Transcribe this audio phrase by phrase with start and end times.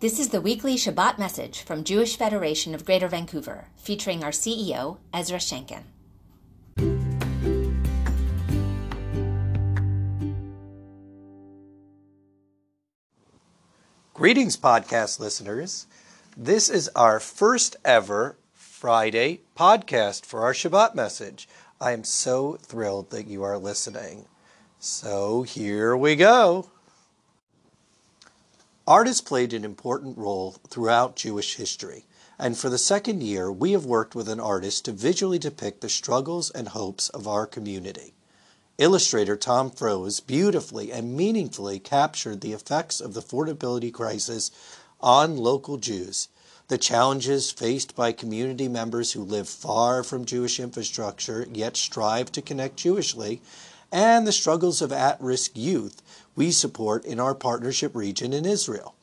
[0.00, 4.98] This is the weekly Shabbat message from Jewish Federation of Greater Vancouver, featuring our CEO,
[5.12, 5.82] Ezra Shanken.
[14.14, 15.88] Greetings, podcast listeners.
[16.36, 21.48] This is our first ever Friday podcast for our Shabbat message.
[21.80, 24.26] I am so thrilled that you are listening.
[24.78, 26.70] So here we go.
[28.88, 32.06] Art has played an important role throughout Jewish history,
[32.38, 35.90] and for the second year, we have worked with an artist to visually depict the
[35.90, 38.14] struggles and hopes of our community.
[38.78, 44.50] Illustrator Tom Froese beautifully and meaningfully captured the effects of the affordability crisis
[45.02, 46.28] on local Jews,
[46.68, 52.40] the challenges faced by community members who live far from Jewish infrastructure yet strive to
[52.40, 53.42] connect Jewishly,
[53.90, 56.02] and the struggles of at risk youth
[56.34, 58.94] we support in our partnership region in Israel.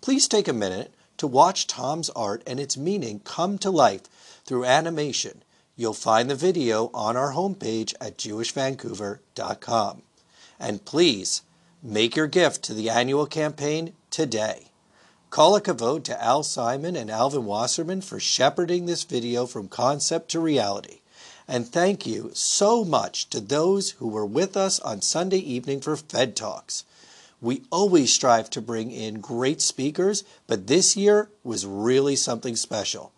[0.00, 4.02] Please take a minute to watch Tom's art and its meaning come to life
[4.44, 5.42] through animation.
[5.76, 10.02] You'll find the video on our homepage at jewishvancouver.com.
[10.60, 11.42] And please
[11.82, 14.70] make your gift to the annual campaign today.
[15.30, 20.38] Kol hakavod to Al Simon and Alvin Wasserman for shepherding this video from concept to
[20.38, 21.00] reality.
[21.46, 25.94] And thank you so much to those who were with us on Sunday evening for
[25.94, 26.84] Fed Talks.
[27.42, 33.12] We always strive to bring in great speakers, but this year was really something special.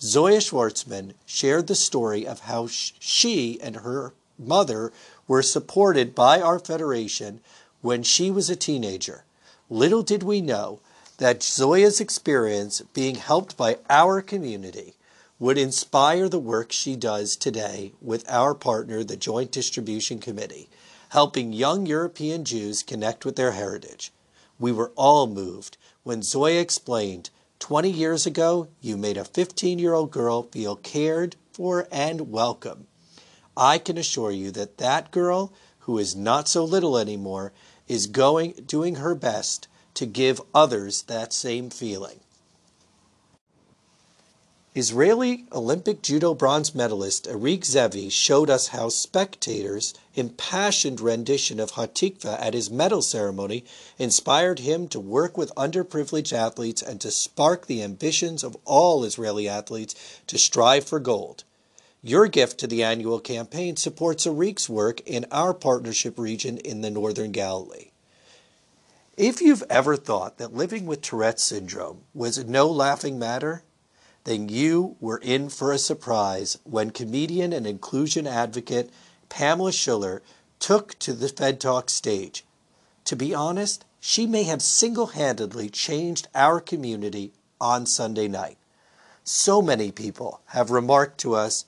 [0.00, 4.92] Zoya Schwartzman shared the story of how she and her mother
[5.26, 7.40] were supported by our federation
[7.80, 9.24] when she was a teenager.
[9.68, 10.78] Little did we know
[11.18, 14.94] that Zoya's experience being helped by our community
[15.42, 20.68] would inspire the work she does today with our partner, the Joint Distribution Committee,
[21.08, 24.12] helping young European Jews connect with their heritage.
[24.60, 29.94] We were all moved when Zoya explained 20 years ago, you made a 15 year
[29.94, 32.86] old girl feel cared for and welcome.
[33.56, 37.52] I can assure you that that girl, who is not so little anymore,
[37.88, 42.20] is going, doing her best to give others that same feeling.
[44.74, 52.40] Israeli Olympic judo bronze medalist Arik Ze'evi showed us how spectators' impassioned rendition of Hatikva
[52.40, 53.66] at his medal ceremony
[53.98, 59.46] inspired him to work with underprivileged athletes and to spark the ambitions of all Israeli
[59.46, 59.94] athletes
[60.26, 61.44] to strive for gold.
[62.02, 66.90] Your gift to the annual campaign supports Arik's work in our partnership region in the
[66.90, 67.90] Northern Galilee.
[69.18, 73.64] If you've ever thought that living with Tourette's syndrome was no laughing matter,
[74.24, 78.90] then you were in for a surprise when comedian and inclusion advocate
[79.28, 80.20] Pamela Schuller
[80.58, 82.44] took to the Fed Talk stage.
[83.04, 88.58] To be honest, she may have single handedly changed our community on Sunday night.
[89.24, 91.64] So many people have remarked to us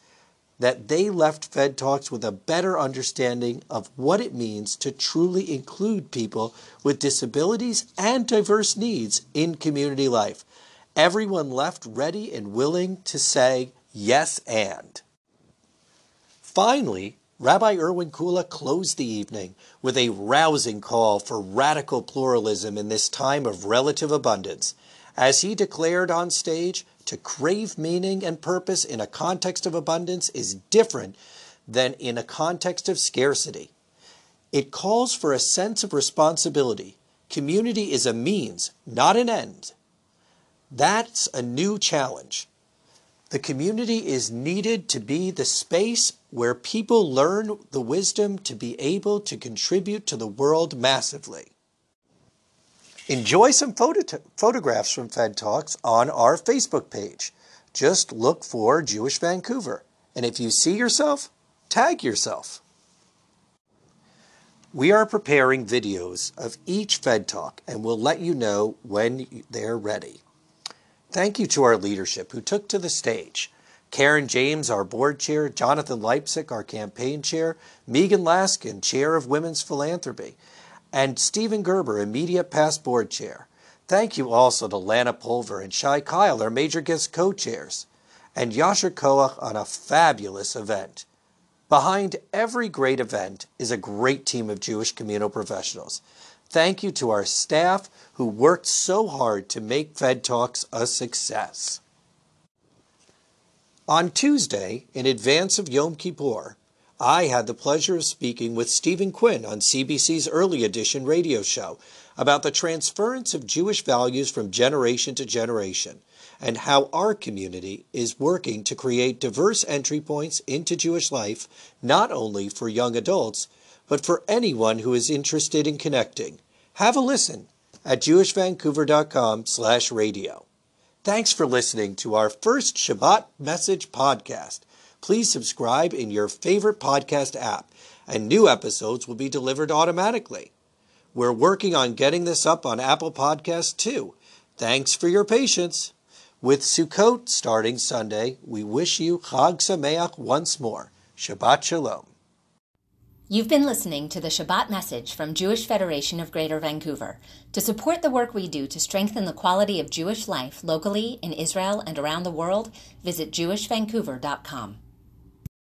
[0.58, 5.52] that they left Fed Talks with a better understanding of what it means to truly
[5.52, 10.44] include people with disabilities and diverse needs in community life.
[10.96, 15.02] Everyone left ready and willing to say yes and.
[16.40, 22.90] Finally, Rabbi Irwin Kula closed the evening with a rousing call for radical pluralism in
[22.90, 24.76] this time of relative abundance.
[25.16, 30.28] As he declared on stage, to crave meaning and purpose in a context of abundance
[30.30, 31.16] is different
[31.66, 33.70] than in a context of scarcity.
[34.52, 36.96] It calls for a sense of responsibility.
[37.28, 39.72] Community is a means, not an end.
[40.70, 42.48] That's a new challenge.
[43.30, 48.80] The community is needed to be the space where people learn the wisdom to be
[48.80, 51.52] able to contribute to the world massively.
[53.08, 57.34] Enjoy some photo- photographs from Fed Talks on our Facebook page.
[57.72, 59.84] Just look for Jewish Vancouver.
[60.14, 61.28] And if you see yourself,
[61.68, 62.62] tag yourself.
[64.72, 69.78] We are preparing videos of each Fed Talk and we'll let you know when they're
[69.78, 70.20] ready.
[71.14, 73.52] Thank you to our leadership who took to the stage.
[73.92, 77.56] Karen James, our board chair, Jonathan Leipzig, our campaign chair,
[77.86, 80.34] Megan Laskin, chair of Women's Philanthropy,
[80.92, 83.46] and Stephen Gerber, immediate past board chair.
[83.86, 87.86] Thank you also to Lana Pulver and Shai Kyle, our major guest co-chairs,
[88.34, 91.04] and Yasher Koach on a fabulous event.
[91.68, 96.02] Behind every great event is a great team of Jewish communal professionals.
[96.54, 101.80] Thank you to our staff who worked so hard to make Fed Talks a success.
[103.88, 106.56] On Tuesday, in advance of Yom Kippur,
[107.00, 111.76] I had the pleasure of speaking with Stephen Quinn on CBC's early edition radio show
[112.16, 116.02] about the transference of Jewish values from generation to generation
[116.40, 121.48] and how our community is working to create diverse entry points into Jewish life,
[121.82, 123.48] not only for young adults,
[123.88, 126.38] but for anyone who is interested in connecting.
[126.78, 127.46] Have a listen
[127.84, 130.44] at jewishvancouver.com slash radio.
[131.04, 134.62] Thanks for listening to our first Shabbat Message podcast.
[135.00, 137.70] Please subscribe in your favorite podcast app,
[138.08, 140.50] and new episodes will be delivered automatically.
[141.14, 144.14] We're working on getting this up on Apple Podcasts too.
[144.56, 145.92] Thanks for your patience.
[146.42, 150.90] With Sukkot starting Sunday, we wish you Chag Sameach once more.
[151.16, 152.13] Shabbat Shalom.
[153.34, 157.18] You've been listening to the Shabbat message from Jewish Federation of Greater Vancouver.
[157.50, 161.32] To support the work we do to strengthen the quality of Jewish life locally in
[161.32, 162.70] Israel and around the world,
[163.02, 164.76] visit jewishvancouver.com.